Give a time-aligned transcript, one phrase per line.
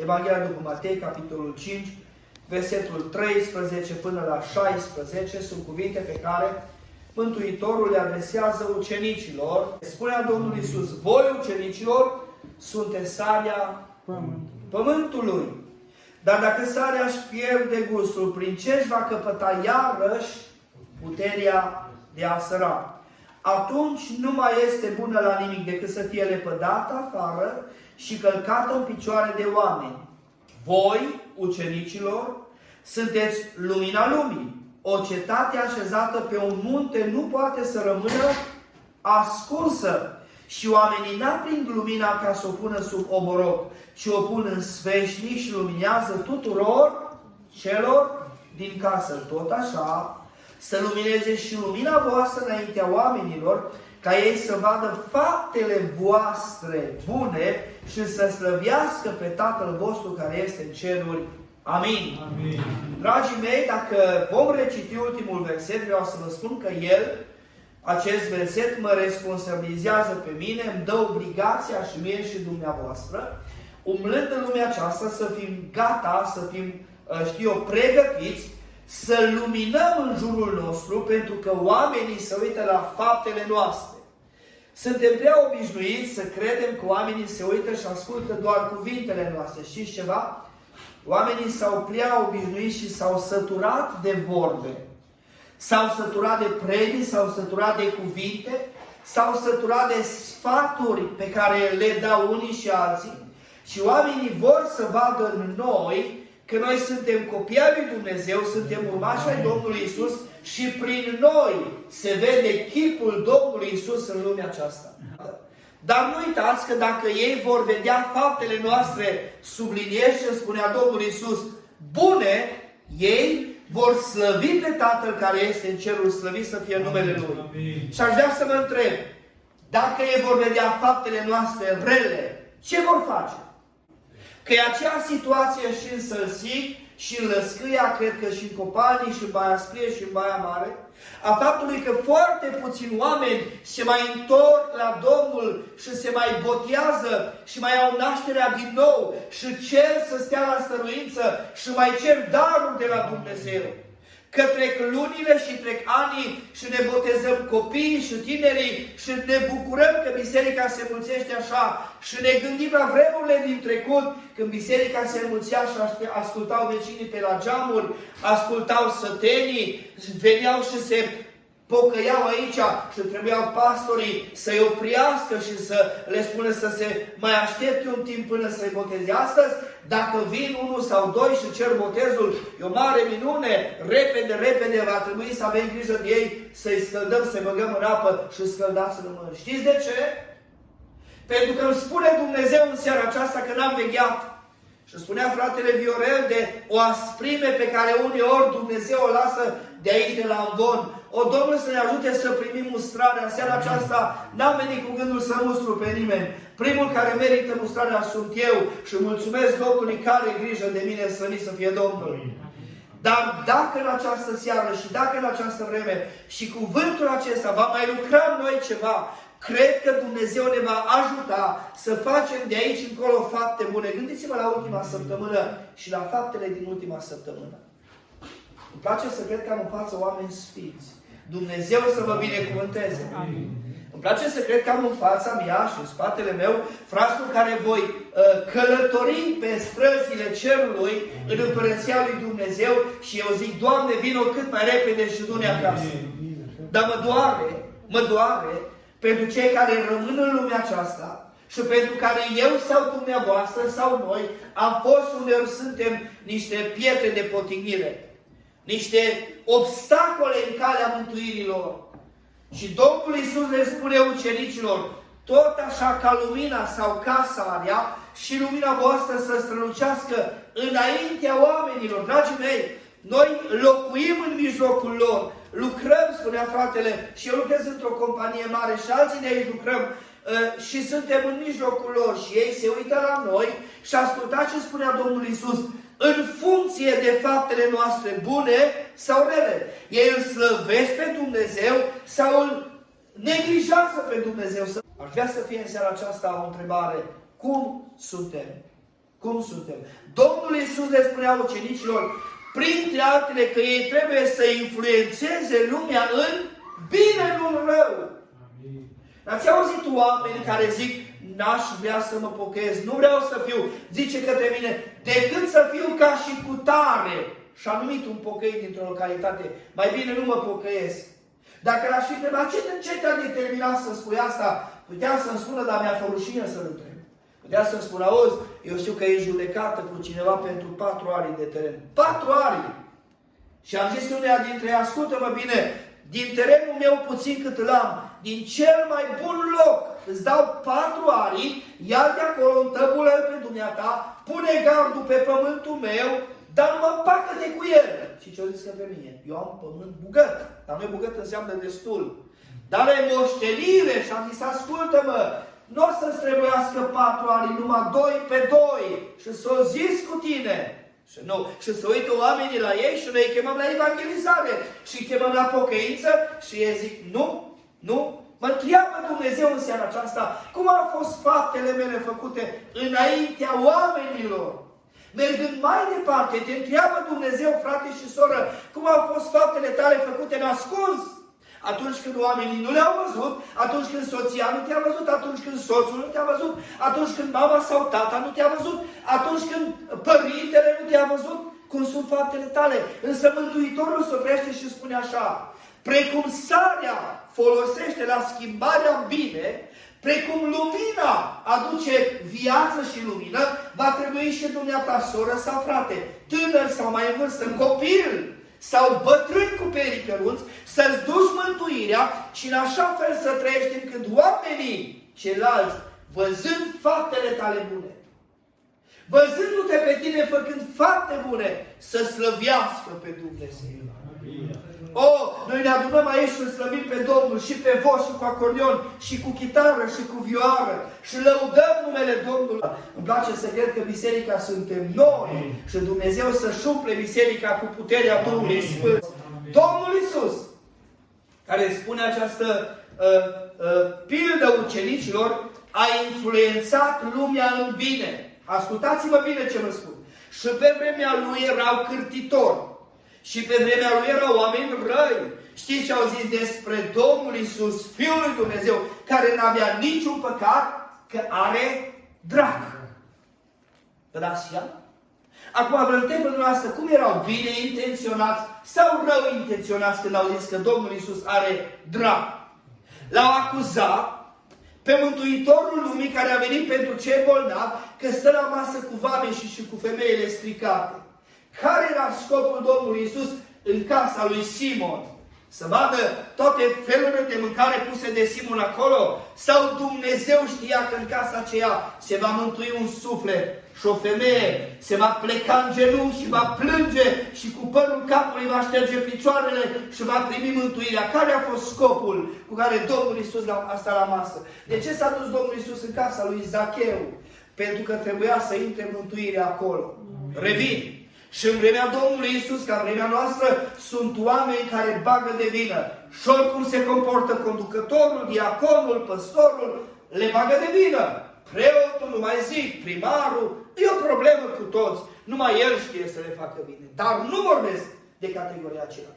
[0.00, 1.96] Evanghelia după Matei, capitolul 5,
[2.48, 6.68] versetul 13 până la 16, sunt cuvinte pe care
[7.14, 9.78] Mântuitorul le adresează ucenicilor.
[9.80, 12.20] Spunea Domnul Iisus, voi ucenicilor
[12.58, 13.88] sunteți sarea
[14.70, 15.42] pământului.
[16.22, 20.36] Dar dacă sarea își pierde gustul, prin ce își va căpăta iarăși
[21.02, 22.99] puterea de a săra?
[23.40, 27.64] Atunci nu mai este bună la nimic decât să fie lepădată afară
[27.96, 29.98] și călcată în picioare de oameni.
[30.64, 32.36] Voi, ucenicilor,
[32.84, 34.58] sunteți lumina lumii.
[34.82, 38.28] O cetate așezată pe un munte nu poate să rămână
[39.00, 40.14] ascunsă.
[40.46, 45.38] Și oamenii n-aprind lumina ca să o pună sub oboroc, ci o pun în sfeșnic
[45.38, 47.16] și luminează tuturor
[47.60, 49.14] celor din casă.
[49.14, 50.20] Tot așa,
[50.68, 58.06] să lumineze și lumina voastră înaintea oamenilor, ca ei să vadă faptele voastre bune și
[58.14, 61.22] să slăvească pe Tatăl vostru care este în ceruri.
[61.62, 62.18] Amin.
[62.28, 62.60] Amin.
[63.00, 63.98] Dragii mei, dacă
[64.32, 67.04] vom reciti ultimul verset, vreau să vă spun că el,
[67.80, 73.44] acest verset, mă responsabilizează pe mine, îmi dă obligația și mie și dumneavoastră,
[73.82, 76.66] umblând în lumea aceasta, să fim gata, să fim,
[77.06, 78.50] uh, știu eu, pregătiți,
[78.90, 83.98] să luminăm în jurul nostru, pentru că oamenii se uită la faptele noastre.
[84.72, 89.62] Suntem prea obișnuiți să credem că oamenii se uită și ascultă doar cuvintele noastre.
[89.62, 90.46] Știți ceva?
[91.06, 94.76] Oamenii s-au prea obișnuit și s-au săturat de vorbe.
[95.56, 98.68] S-au săturat de predii, s-au săturat de cuvinte,
[99.02, 103.18] s-au săturat de sfaturi pe care le dau unii și alții.
[103.64, 106.19] Și oamenii vor să vadă în noi
[106.50, 111.54] că noi suntem copii ai lui Dumnezeu, suntem urmași ai Domnului Isus și prin noi
[111.88, 114.88] se vede chipul Domnului Isus în lumea aceasta.
[115.84, 121.38] Dar nu uitați că dacă ei vor vedea faptele noastre, subliniez ce spunea Domnul Isus,
[121.92, 122.34] bune,
[122.98, 127.36] ei vor slăvi pe Tatăl care este în cerul slăvit să fie numele Lui.
[127.52, 127.88] Amin.
[127.94, 128.92] Și aș vrea să mă întreb,
[129.70, 133.36] dacă ei vor vedea faptele noastre rele, ce vor face?
[134.50, 136.66] Că e acea situație și în Sălsic,
[136.96, 140.36] și în Lăscâia, cred că și în Copalni, și în Baia Sprie, și în Baia
[140.48, 140.70] Mare,
[141.22, 147.12] a faptului că foarte puțini oameni se mai întorc la Domnul și se mai botează
[147.44, 151.22] și mai au nașterea din nou și cer să stea la stăruință
[151.54, 153.62] și mai cer darul de la Dumnezeu
[154.30, 159.94] că trec lunile și trec anii și ne botezăm copiii și tinerii și ne bucurăm
[160.04, 161.94] că biserica se mulțește așa.
[162.00, 167.20] Și ne gândim la vremurile din trecut când biserica se mulțea și ascultau vecinii pe
[167.20, 171.08] la geamuri, ascultau sătenii, veneau și se
[171.72, 172.60] pocăiau aici
[172.94, 175.78] și trebuiau pastorii să-i opriască și să
[176.12, 176.86] le spună să se
[177.24, 179.12] mai aștepte un timp până să-i boteze.
[179.12, 179.54] Astăzi,
[179.94, 183.52] dacă vin unul sau doi și cer botezul, e o mare minune,
[183.94, 186.26] repede, repede va trebui să avem grijă de ei,
[186.62, 189.30] să-i scăldăm, să-i băgăm în apă și scăldați în mână.
[189.42, 189.98] Știți de ce?
[191.32, 194.18] Pentru că îmi spune Dumnezeu în seara aceasta că n-am vegheat.
[194.88, 199.44] Și spunea fratele Viorel de o asprime pe care uneori Dumnezeu o lasă
[199.82, 200.99] de aici, de la Ambon.
[201.18, 203.24] O, Domnul să ne ajute să primim mustrarea.
[203.24, 203.98] În seara aceasta
[204.38, 206.26] n-am venit cu gândul să mustru pe nimeni.
[206.62, 208.56] Primul care merită mustrarea sunt eu
[208.88, 212.14] și mulțumesc Domnului care grijă de mine să să fie Domnul.
[213.06, 215.94] Dar dacă în această seară și dacă în această vreme
[216.26, 218.96] și cuvântul acesta va mai lucra în noi ceva,
[219.38, 223.88] cred că Dumnezeu ne va ajuta să facem de aici încolo fapte bune.
[223.96, 225.40] Gândiți-vă la ultima săptămână
[225.74, 227.56] și la faptele din ultima săptămână.
[228.72, 230.88] Îmi place să cred că am în față oameni sfiți.
[231.36, 233.02] Dumnezeu să vă binecuvânteze.
[233.22, 233.48] Amin.
[233.92, 236.54] Îmi place să cred că am în fața mea și în spatele meu
[236.92, 240.94] frasul care voi uh, călători pe străzile cerului
[241.30, 242.74] în împărăția lui Dumnezeu
[243.06, 245.92] și eu zic, Doamne, vină cât mai repede și du acasă.
[246.74, 247.48] Dar mă doare,
[247.94, 248.54] mă doare
[248.98, 251.08] pentru cei care rămân în lumea aceasta
[251.52, 254.22] și pentru care eu sau dumneavoastră sau noi
[254.54, 258.09] am fost uneori suntem niște pietre de potignire
[258.64, 261.88] niște obstacole în calea mântuirilor.
[262.54, 268.72] Și Domnul Iisus le spune ucenicilor, tot așa ca lumina sau casa area și lumina
[268.82, 270.16] voastră să strălucească
[270.54, 272.00] înaintea oamenilor.
[272.04, 272.62] Dragii mei,
[273.00, 273.28] noi
[273.62, 279.20] locuim în mijlocul lor, lucrăm, spunea fratele, și eu lucrez într-o companie mare și alții
[279.20, 283.48] de aici lucrăm uh, și suntem în mijlocul lor și ei se uită la noi
[283.82, 285.58] și ascultați ce spunea Domnul Isus
[286.08, 288.58] în funcție de faptele noastre bune
[288.94, 289.66] sau rele.
[289.88, 291.74] Ei îl slăvesc pe Dumnezeu
[292.04, 292.50] sau îl
[293.12, 294.64] neglijează pe Dumnezeu.
[295.02, 296.98] Aș vrea să fie în seara aceasta o întrebare.
[297.36, 297.58] Cum
[297.98, 298.48] suntem?
[299.18, 299.78] Cum suntem?
[300.14, 302.02] Domnul Iisus le spunea ucenicilor,
[302.52, 306.32] printre altele, că ei trebuie să influențeze lumea în
[306.94, 307.94] bine, nu în rău.
[309.24, 310.92] Ați auzit oameni care zic,
[311.36, 313.60] n-aș vrea să mă pochez, nu vreau să fiu,
[313.92, 314.70] zice către mine,
[315.02, 317.18] decât să fiu ca și cu tare.
[317.60, 319.44] Și a numit un pocăit dintr-o localitate,
[319.78, 320.98] mai bine nu mă pocăiesc.
[321.62, 324.48] Dacă l-aș fi întrebat, ce, ce te-a determinat să spui asta?
[324.88, 326.98] Putea să-mi spună, dar mi-a fost rușine să-l întreb.
[327.42, 328.36] Putea să-mi spună, auzi,
[328.70, 331.80] eu știu că e judecată cu cineva pentru patru ari de teren.
[331.94, 332.60] Patru ari!
[333.62, 335.58] Și am zis uneia dintre ei, ascultă-mă bine,
[336.14, 337.92] din terenul meu puțin cât îl am,
[338.26, 339.78] din cel mai bun loc,
[340.10, 341.46] îți dau patru ari,
[341.92, 343.90] ia de acolo, întăbulă pe dumneata,
[344.28, 346.08] pune gardul pe pământul meu,
[346.54, 347.88] dar mă pacă-te cu el.
[348.22, 349.10] Și ce-o zis că pe mine?
[349.28, 350.36] Eu am pământ bugăt,
[350.66, 352.02] dar nu bugăt înseamnă destul.
[352.72, 355.20] Dar e moștenire și am zis, ascultă-mă,
[355.74, 358.86] nu o să-ți trebuiască patru ani, numai doi pe doi
[359.22, 360.58] și să o zis cu tine.
[361.12, 364.54] Și, nu, și să uită oamenii la ei și noi îi chemăm la evangelizare
[364.88, 366.10] și îi chemăm la pocăință
[366.46, 370.22] și ei zic, nu, nu, Mă întreabă Dumnezeu în seara aceasta,
[370.52, 372.42] cum au fost faptele mele făcute
[372.84, 374.62] înaintea oamenilor?
[375.14, 378.40] Mergând mai departe, te întreabă Dumnezeu, frate și soră,
[378.72, 381.00] cum au fost faptele tale făcute în ascuns?
[381.60, 385.98] Atunci când oamenii nu le-au văzut, atunci când soția nu te-a văzut, atunci când soțul
[386.02, 388.78] nu te-a văzut, atunci când mama sau tata nu te-a văzut,
[389.16, 389.66] atunci când
[390.08, 392.78] părintele nu te-a văzut, cum sunt faptele tale.
[393.02, 399.70] Însă Mântuitorul se oprește și spune așa, precum sarea folosește la schimbarea în bine,
[400.00, 403.42] precum lumina aduce viață și lumină,
[403.74, 405.96] va trebui și dumneata, soră sau frate,
[406.28, 410.42] tânăr sau mai în vârstă, copil, sau bătrâni cu perii căruți,
[410.74, 415.76] să-ți duci mântuirea și în așa fel să trăiești încât oamenii ceilalți,
[416.12, 417.92] văzând faptele tale bune,
[419.08, 423.79] văzându-te pe tine făcând fapte bune, să slăviască pe Dumnezeu.
[424.92, 428.24] O, oh, noi ne adunăm aici și slăbim pe Domnul și pe voce și cu
[428.24, 428.76] acordeon
[429.06, 430.76] și cu chitară și cu vioară
[431.08, 432.70] și lăudăm numele Domnului.
[432.96, 438.22] Îmi place să cred că biserica suntem noi și Dumnezeu să-și umple biserica cu puterea
[438.22, 439.04] Duhului Sfânt.
[439.58, 440.34] Domnul Isus,
[441.46, 442.46] care spune această
[442.98, 443.24] uh,
[443.66, 448.12] uh, pildă ucenicilor, a influențat lumea în bine.
[448.44, 449.94] Ascultați-mă bine ce vă spun.
[450.30, 452.69] Și pe vremea lui erau cârtitori
[453.22, 455.32] și pe vremea lui erau oameni răi.
[455.54, 458.76] Știți ce au zis despre Domnul Isus, Fiul lui Dumnezeu,
[459.06, 460.64] care n-avea niciun păcat,
[461.08, 462.62] că are drag.
[464.10, 464.80] Vă dați seama?
[465.52, 470.56] Acum vă întreb dumneavoastră, cum erau bine intenționați sau rău intenționați când au zis că
[470.56, 472.24] Domnul Isus are drag?
[473.08, 474.20] L-au acuzat
[474.82, 479.32] pe Mântuitorul lumii care a venit pentru cei bolnavi că stă la masă cu vame
[479.32, 480.94] și, și cu femeile stricate.
[481.62, 483.28] Care era scopul Domnului Isus
[483.62, 485.00] în casa lui Simon?
[485.48, 486.00] Să vadă
[486.36, 489.00] toate felurile de mâncare puse de Simon acolo?
[489.34, 494.76] Sau Dumnezeu știa că în casa aceea se va mântui un suflet și o femeie
[494.78, 499.64] se va pleca în genunchi și va plânge și cu părul capului va șterge picioarele
[499.94, 501.10] și va primi mântuirea.
[501.10, 504.46] Care a fost scopul cu care Domnul Isus a stat la masă?
[504.66, 507.00] De ce s-a dus Domnul Isus în casa lui Zacheu?
[507.54, 509.94] Pentru că trebuia să intre mântuirea acolo.
[510.34, 510.99] Revin.
[511.38, 513.48] Și în vremea Domnului Isus, ca în vremea noastră,
[513.90, 515.80] sunt oameni care bagă de vină.
[516.18, 519.72] Și oricum se comportă conducătorul, diaconul, păstorul,
[520.20, 521.04] le bagă de vină.
[521.52, 523.48] Preotul, nu mai zic, primarul,
[523.82, 525.00] e o problemă cu toți.
[525.24, 526.86] Numai el știe să le facă bine.
[527.00, 527.84] Dar nu vorbesc
[528.22, 529.14] de categoria aceea.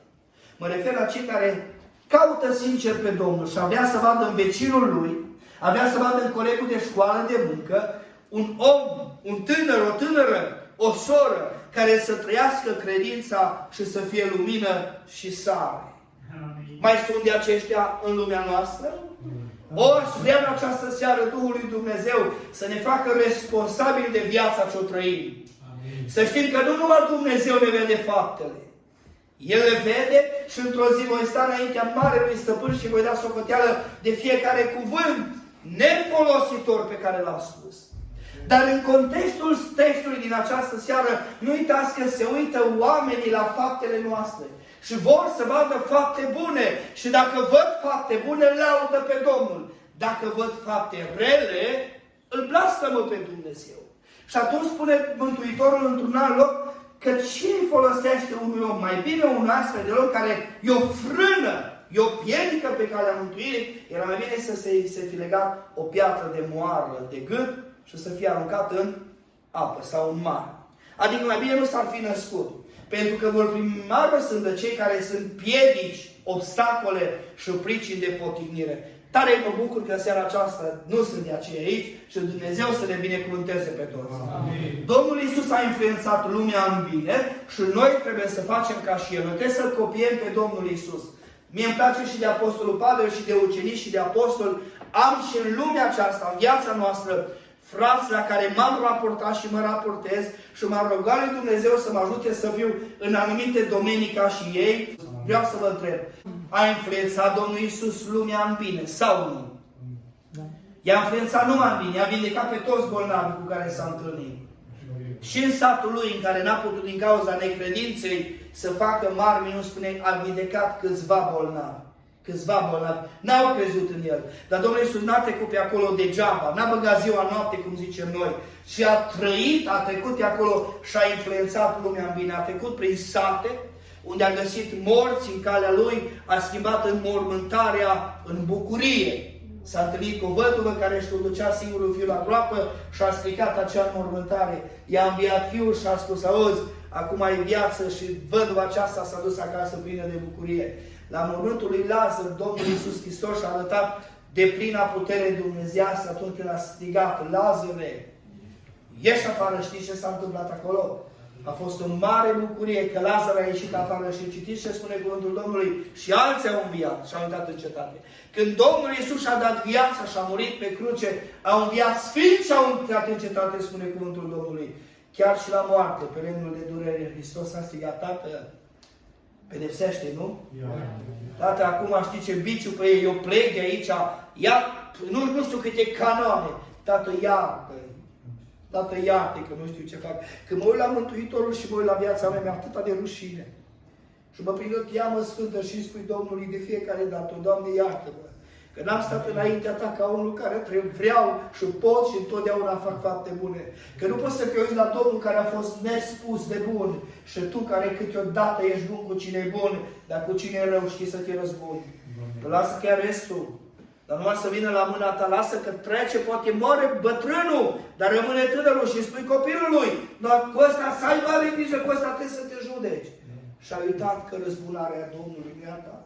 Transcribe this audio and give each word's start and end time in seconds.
Mă 0.58 0.68
refer 0.68 0.94
la 0.96 1.06
cei 1.06 1.26
care 1.32 1.76
caută 2.08 2.54
sincer 2.54 2.96
pe 3.04 3.10
Domnul 3.10 3.48
și 3.48 3.58
avea 3.60 3.86
să 3.92 3.98
vadă 3.98 4.24
în 4.26 4.36
vecinul 4.36 4.94
lui, 4.94 5.14
avea 5.60 5.92
să 5.92 5.98
vadă 5.98 6.20
în 6.26 6.32
colegul 6.32 6.68
de 6.68 6.80
școală 6.90 7.26
de 7.28 7.38
muncă, 7.50 8.02
un 8.30 8.46
om, 8.58 8.82
un 9.22 9.42
tânăr, 9.42 9.82
o 9.90 9.96
tânără, 9.96 10.42
o 10.76 10.92
soră, 10.92 11.63
care 11.76 12.00
să 12.00 12.14
trăiască 12.14 12.72
credința 12.72 13.70
și 13.72 13.92
să 13.92 14.00
fie 14.00 14.32
lumină 14.36 15.02
și 15.08 15.36
sare. 15.36 15.94
Mai 16.80 16.96
sunt 17.08 17.24
de 17.24 17.32
aceștia 17.32 18.02
în 18.06 18.16
lumea 18.16 18.46
noastră? 18.50 19.04
Ori 19.76 20.06
vrea 20.22 20.38
în 20.38 20.54
această 20.56 20.92
seară 21.00 21.22
Duhul 21.24 21.52
lui 21.60 21.70
Dumnezeu 21.70 22.34
să 22.52 22.68
ne 22.68 22.76
facă 22.76 23.10
responsabili 23.26 24.12
de 24.12 24.24
viața 24.30 24.68
ce 24.72 24.78
o 24.78 24.82
trăim. 24.82 25.22
Amin. 25.70 26.10
Să 26.16 26.24
știm 26.24 26.52
că 26.52 26.60
nu 26.68 26.76
numai 26.76 27.08
Dumnezeu 27.10 27.56
ne 27.60 27.70
vede 27.78 27.96
faptele. 27.96 28.60
El 29.38 29.60
le 29.70 29.78
vede 29.90 30.20
și 30.52 30.60
într-o 30.66 30.88
zi 30.96 31.04
voi 31.14 31.26
sta 31.32 31.44
înaintea 31.44 31.94
Marelui 31.96 32.42
Stăpân 32.44 32.78
și 32.78 32.88
voi 32.88 33.04
da 33.04 33.16
socoteală 33.16 33.70
de 34.02 34.12
fiecare 34.12 34.64
cuvânt 34.64 35.22
nefolositor 35.82 36.88
pe 36.88 36.98
care 37.04 37.22
l-am 37.22 37.42
spus. 37.52 37.76
Dar 38.48 38.64
în 38.74 38.82
contextul 38.92 39.58
textului 39.76 40.22
din 40.26 40.34
această 40.34 40.80
seară, 40.80 41.12
nu 41.40 41.52
uitați 41.52 41.96
că 41.98 42.10
se 42.10 42.26
uită 42.38 42.60
oamenii 42.78 43.32
la 43.32 43.56
faptele 43.58 44.00
noastre 44.10 44.46
și 44.86 44.98
vor 44.98 45.26
să 45.38 45.44
vadă 45.48 45.76
fapte 45.94 46.24
bune. 46.40 46.66
Și 46.94 47.10
dacă 47.10 47.38
văd 47.40 47.70
fapte 47.86 48.24
bune, 48.26 48.46
laudă 48.46 49.00
pe 49.10 49.18
Domnul. 49.30 49.74
Dacă 49.98 50.26
văd 50.36 50.52
fapte 50.66 50.98
rele, 51.18 51.66
îl 52.28 52.48
blastămă 52.50 53.00
pe 53.00 53.18
Dumnezeu. 53.30 53.82
Și 54.26 54.38
atunci 54.38 54.72
spune 54.74 55.16
Mântuitorul 55.18 55.86
într-un 55.86 56.16
alt 56.16 56.38
loc 56.38 56.54
că 57.04 57.12
ce 57.12 57.52
folosește 57.70 58.34
unui 58.44 58.68
om? 58.70 58.80
Mai 58.80 59.02
bine 59.04 59.24
un 59.24 59.50
astfel 59.50 59.84
de 59.86 59.92
loc 59.92 60.12
care 60.12 60.60
e 60.62 60.72
o 60.72 60.80
frână, 61.04 61.56
e 61.92 62.00
o 62.00 62.16
piedică 62.24 62.68
pe 62.78 62.88
care 62.88 63.08
a 63.10 63.20
mântuirii, 63.22 63.88
era 63.94 64.04
mai 64.04 64.18
bine 64.22 64.38
să 64.48 64.56
se, 64.56 64.88
se 64.88 65.02
fi 65.10 65.16
legat 65.16 65.72
o 65.76 65.82
piatră 65.82 66.32
de 66.34 66.44
moară 66.54 67.08
de 67.10 67.18
gât 67.18 67.63
și 67.84 67.98
să 67.98 68.10
fie 68.10 68.30
aruncat 68.30 68.72
în 68.72 68.96
apă 69.52 69.84
sau 69.84 70.12
în 70.12 70.22
mare. 70.22 70.52
Adică 70.98 71.24
mai 71.26 71.40
bine 71.40 71.60
nu 71.60 71.66
s-ar 71.66 71.86
fi 71.92 72.02
născut. 72.02 72.50
Pentru 72.88 73.16
că 73.16 73.30
vor 73.30 73.52
primară 73.52 74.18
sunt 74.28 74.44
de 74.44 74.54
cei 74.54 74.76
care 74.82 74.98
sunt 75.10 75.26
piedici, 75.44 76.12
obstacole 76.24 77.06
și 77.36 77.50
pricini 77.52 78.00
de 78.00 78.20
potignire. 78.22 78.76
Tare 79.16 79.34
mă 79.46 79.52
bucur 79.62 79.82
că 79.86 79.94
seara 79.98 80.24
aceasta 80.26 80.66
nu 80.94 81.00
sunt 81.10 81.24
de 81.28 81.34
aceea 81.34 81.64
aici 81.70 81.90
și 82.12 82.20
Dumnezeu 82.34 82.70
să 82.80 82.86
ne 82.88 82.98
binecuvânteze 83.06 83.70
pe 83.80 83.86
toți. 83.94 84.16
Amin. 84.38 84.84
Domnul 84.94 85.20
Isus 85.22 85.50
a 85.52 85.62
influențat 85.70 86.22
lumea 86.36 86.62
în 86.74 86.80
bine 86.92 87.16
și 87.54 87.62
noi 87.80 87.92
trebuie 88.06 88.30
să 88.36 88.50
facem 88.54 88.78
ca 88.88 88.96
și 89.04 89.16
El. 89.16 89.24
Noi 89.24 89.36
trebuie 89.38 89.60
să-L 89.60 89.72
copiem 89.80 90.16
pe 90.24 90.30
Domnul 90.40 90.66
Isus. 90.78 91.04
Mie 91.56 91.68
îmi 91.70 91.80
place 91.80 92.02
și 92.12 92.22
de 92.24 92.30
Apostolul 92.36 92.78
Pavel 92.86 93.10
și 93.16 93.28
de 93.30 93.36
ucenici 93.48 93.84
și 93.84 93.94
de 93.96 94.02
apostol. 94.10 94.52
Am 95.06 95.16
și 95.28 95.36
în 95.44 95.50
lumea 95.60 95.86
aceasta, 95.90 96.26
în 96.32 96.38
viața 96.44 96.72
noastră, 96.82 97.14
frați 97.72 98.12
la 98.12 98.22
care 98.22 98.54
m-am 98.56 98.80
raportat 98.82 99.36
și 99.36 99.48
mă 99.52 99.60
raportez 99.60 100.24
și 100.54 100.64
m-am 100.64 100.92
rugat 100.96 101.18
lui 101.24 101.36
Dumnezeu 101.40 101.76
să 101.78 101.90
mă 101.92 102.00
ajute 102.00 102.34
să 102.34 102.48
fiu 102.50 102.70
în 103.00 103.16
anumite 103.16 103.62
domenii 103.62 104.16
ca 104.18 104.28
și 104.28 104.58
ei. 104.58 104.98
Vreau 105.26 105.44
să 105.44 105.56
vă 105.60 105.68
întreb, 105.68 106.00
a 106.50 106.66
influențat 106.66 107.36
Domnul 107.40 107.60
Isus 107.60 108.08
lumea 108.08 108.42
în 108.50 108.56
bine 108.60 108.86
sau 108.86 109.16
nu? 109.30 109.42
Da. 110.30 110.42
I-a 110.82 111.00
influențat 111.04 111.48
numai 111.48 111.72
în 111.72 111.80
bine, 111.84 112.04
a 112.04 112.08
vindecat 112.08 112.50
pe 112.50 112.56
toți 112.56 112.90
bolnavii 112.90 113.40
cu 113.40 113.48
care 113.48 113.70
s-a 113.70 113.96
întâlnit. 113.96 114.38
Și 115.20 115.44
în 115.44 115.52
satul 115.52 115.92
lui, 115.94 116.14
în 116.16 116.22
care 116.22 116.44
n-a 116.44 116.54
putut 116.54 116.84
din 116.84 117.00
cauza 117.00 117.38
necredinței 117.42 118.42
să 118.52 118.70
facă 118.70 119.12
mari 119.16 119.44
minuni, 119.44 119.64
spune, 119.64 120.00
a 120.02 120.22
vindecat 120.24 120.80
câțiva 120.80 121.32
bolnavi. 121.34 121.82
Câțiva 122.26 122.68
bolnavi. 122.72 123.08
N-au 123.22 123.56
crezut 123.56 123.90
în 123.96 124.02
el. 124.08 124.22
Dar 124.50 124.60
Domnul 124.60 124.82
Iisus 124.82 125.02
n-a 125.02 125.20
trecut 125.20 125.50
pe 125.50 125.58
acolo 125.58 125.88
degeaba. 126.02 126.54
N-a 126.56 126.74
băgat 126.74 127.02
ziua 127.02 127.28
noapte, 127.32 127.56
cum 127.58 127.76
zicem 127.76 128.10
noi. 128.14 128.36
Și 128.66 128.84
a 128.84 128.96
trăit, 128.96 129.68
a 129.68 129.78
trecut 129.88 130.16
pe 130.16 130.24
acolo 130.24 130.74
și 130.84 130.98
a 130.98 131.10
influențat 131.16 131.84
lumea 131.84 132.06
în 132.08 132.14
bine. 132.20 132.34
A 132.34 132.48
trecut 132.50 132.76
prin 132.76 132.98
sate, 132.98 133.50
unde 134.04 134.24
a 134.24 134.34
găsit 134.34 134.70
morți 134.86 135.32
în 135.36 135.42
calea 135.42 135.72
lui, 135.72 135.98
a 136.26 136.40
schimbat 136.40 136.86
înmormântarea 136.86 138.22
în 138.26 138.38
bucurie. 138.46 139.34
S-a 139.64 139.82
întâlnit 139.84 140.22
cu 140.22 140.26
o 140.26 140.34
văduvă 140.34 140.78
care 140.80 140.96
își 140.98 141.10
conducea 141.10 141.52
singurul 141.52 141.94
fiul 141.98 142.08
la 142.08 142.24
groapă 142.26 142.72
și 142.96 143.02
a 143.02 143.12
stricat 143.12 143.58
acea 143.58 143.92
înmormântare. 143.94 144.72
I-a 144.86 145.06
înviat 145.06 145.50
fiul 145.52 145.76
și 145.76 145.88
a 145.88 145.98
spus, 145.98 146.24
auzi, 146.24 146.62
acum 146.90 147.22
ai 147.22 147.44
viață 147.44 147.90
și 147.90 148.06
văduva 148.30 148.62
aceasta 148.62 149.04
s-a 149.04 149.20
dus 149.24 149.40
acasă 149.40 149.76
plină 149.76 150.04
de 150.06 150.22
bucurie. 150.26 150.78
La 151.08 151.22
mormântul 151.24 151.70
lui 151.70 151.86
Lazar, 151.88 152.26
Domnul 152.38 152.66
Iisus 152.68 153.02
Hristos 153.02 153.40
și-a 153.40 153.50
arătat 153.50 154.12
de 154.34 154.54
plina 154.58 154.80
putere 154.80 155.42
dumnezească 155.42 156.10
atunci 156.10 156.36
când 156.38 156.50
a 156.50 156.58
strigat, 156.58 157.32
Lazare, 157.32 158.14
ieși 159.02 159.28
afară, 159.28 159.62
știi 159.62 159.86
ce 159.86 159.94
s-a 159.94 160.10
întâmplat 160.16 160.52
acolo? 160.52 161.06
A 161.44 161.52
fost 161.52 161.82
o 161.82 161.88
mare 161.88 162.32
bucurie 162.32 162.90
că 162.92 163.00
Lazar 163.00 163.36
a 163.36 163.46
ieșit 163.46 163.74
afară 163.74 164.12
și 164.12 164.32
citiți 164.32 164.62
ce 164.62 164.72
spune 164.72 164.96
cuvântul 164.96 165.40
Domnului 165.42 165.70
și 166.02 166.12
alții 166.12 166.50
au 166.50 166.62
înviat 166.66 167.08
și 167.08 167.16
au 167.16 167.24
intrat 167.24 167.48
în 167.48 167.58
cetate. 167.58 167.98
Când 168.36 168.50
Domnul 168.64 168.92
Iisus 168.98 169.22
și-a 169.22 169.38
dat 169.46 169.66
viața 169.66 170.04
și 170.12 170.18
a 170.18 170.30
murit 170.32 170.54
pe 170.60 170.74
cruce, 170.78 171.10
au 171.42 171.58
înviat 171.62 171.96
sfinți 172.08 172.48
și 172.48 172.54
au 172.58 172.66
intrat 172.80 173.08
în 173.08 173.18
cetate, 173.18 173.62
spune 173.62 173.86
cuvântul 173.86 174.26
Domnului. 174.36 174.76
Chiar 175.18 175.36
și 175.40 175.50
la 175.50 175.66
moarte, 175.72 176.04
pe 176.14 176.20
lemnul 176.26 176.54
de 176.60 176.66
durere, 176.72 177.12
Hristos 177.14 177.54
a 177.54 177.62
strigat, 177.62 178.00
Tată, 178.00 178.54
pedepsește, 179.54 180.08
nu? 180.16 180.28
Tată, 181.38 181.64
acum 181.66 181.94
știi 182.04 182.34
ce 182.34 182.42
biciu 182.42 182.72
pe 182.72 182.86
ei, 182.86 183.04
eu 183.04 183.14
plec 183.14 183.54
de 183.54 183.60
aici, 183.60 183.92
ia, 184.34 184.58
nu, 185.12 185.20
nu 185.36 185.44
știu 185.44 185.58
câte 185.58 185.92
canoane, 185.92 186.52
Tată, 186.84 187.12
iartă, 187.22 187.74
Tată, 188.74 188.96
iarte 189.04 189.40
că 189.48 189.54
nu 189.60 189.66
știu 189.72 189.86
ce 189.86 189.96
fac. 189.96 190.16
Când 190.48 190.62
mă 190.62 190.68
uit 190.70 190.78
la 190.78 190.86
Mântuitorul 190.86 191.54
și 191.54 191.70
mă 191.70 191.78
uit 191.78 191.86
la 191.86 192.02
viața 192.04 192.30
mea, 192.30 192.42
mi-a 192.42 192.52
atâta 192.52 192.82
de 192.82 192.98
rușine. 193.00 193.46
Și 194.34 194.44
mă 194.44 194.52
prind 194.52 194.74
o 194.76 194.92
teamă 194.92 195.22
sfântă 195.22 195.62
și 195.62 195.76
îi 195.76 195.84
spui 195.84 196.04
Domnului 196.08 196.48
de 196.52 196.58
fiecare 196.58 197.04
dată, 197.04 197.34
Doamne, 197.42 197.70
iartă-mă. 197.76 198.28
Că 198.74 198.82
n-am 198.86 199.02
stat 199.02 199.30
înaintea 199.30 199.72
ta 199.72 199.96
ca 199.98 200.06
unul 200.06 200.34
care 200.34 200.58
vreau 200.98 201.42
și 201.58 201.66
pot 201.66 202.08
și 202.08 202.18
întotdeauna 202.20 202.76
fac 202.76 203.02
fapte 203.02 203.32
bune. 203.42 203.62
Că 204.00 204.08
nu 204.08 204.16
poți 204.16 204.38
să 204.38 204.46
te 204.48 204.60
uiți 204.60 204.76
la 204.76 204.92
Domnul 204.98 205.20
care 205.22 205.38
a 205.38 205.52
fost 205.56 205.72
nespus 205.82 206.48
de 206.48 206.60
bun 206.72 206.90
și 207.32 207.40
tu 207.40 207.58
care 207.58 207.88
câteodată 208.00 208.62
ești 208.64 208.88
bun 208.92 209.02
cu 209.08 209.14
cine 209.14 209.38
e 209.38 209.56
bun, 209.60 209.74
dar 210.08 210.26
cu 210.26 210.34
cine 210.34 210.58
e 210.58 210.70
rău 210.70 210.88
știi 210.88 211.14
să 211.14 211.18
te 211.18 211.34
răzbuni. 211.42 211.86
Lasă 212.48 212.80
chiar 212.84 213.00
restul. 213.02 213.46
Dar 214.08 214.18
numai 214.18 214.44
să 214.44 214.50
vină 214.56 214.70
la 214.80 214.84
mâna 214.92 215.12
ta, 215.18 215.28
lasă 215.28 215.56
că 215.66 215.72
trece, 215.88 216.18
poate 216.18 216.52
moare 216.62 216.86
bătrânul, 217.06 217.68
dar 218.00 218.10
rămâne 218.18 218.44
tânărul 218.54 218.88
și 218.94 219.04
spui 219.08 219.26
copilului, 219.34 219.90
dar 220.26 220.38
cu 220.54 220.58
ăsta 220.68 220.86
să 221.00 221.06
ai 221.06 221.20
mare 221.28 221.48
grijă, 221.56 221.78
cu 221.78 221.90
ăsta 221.96 222.10
trebuie 222.18 222.40
să 222.40 222.44
te 222.50 222.58
judeci. 222.68 223.10
Și 223.66 223.74
ai 223.74 223.88
uitat 223.90 224.18
că 224.30 224.36
răzbunarea 224.46 225.12
Domnului 225.18 225.54
mi-a 225.60 225.78
dat. 225.88 226.03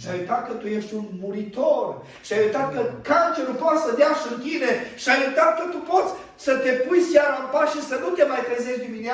Și 0.00 0.08
ai 0.08 0.18
uitat 0.18 0.46
că 0.46 0.52
tu 0.52 0.66
ești 0.66 0.94
un 0.94 1.06
muritor. 1.20 1.84
Și 2.24 2.32
ai 2.32 2.44
uitat 2.46 2.74
că 2.74 2.80
cancerul 3.02 3.54
poate 3.54 3.78
să 3.86 3.96
dea 3.96 4.12
și 4.20 4.26
în 4.32 4.38
tine. 4.46 4.70
Și 5.02 5.08
ai 5.08 5.20
uitat 5.26 5.50
că 5.58 5.64
tu 5.72 5.78
poți 5.92 6.12
să 6.36 6.52
te 6.56 6.70
pui 6.70 7.00
seara 7.00 7.36
în 7.42 7.48
pas 7.52 7.68
și 7.74 7.82
să 7.90 7.96
nu 8.02 8.08
te 8.08 8.24
mai 8.24 8.42
trezești 8.48 8.86
dimineața. 8.86 9.04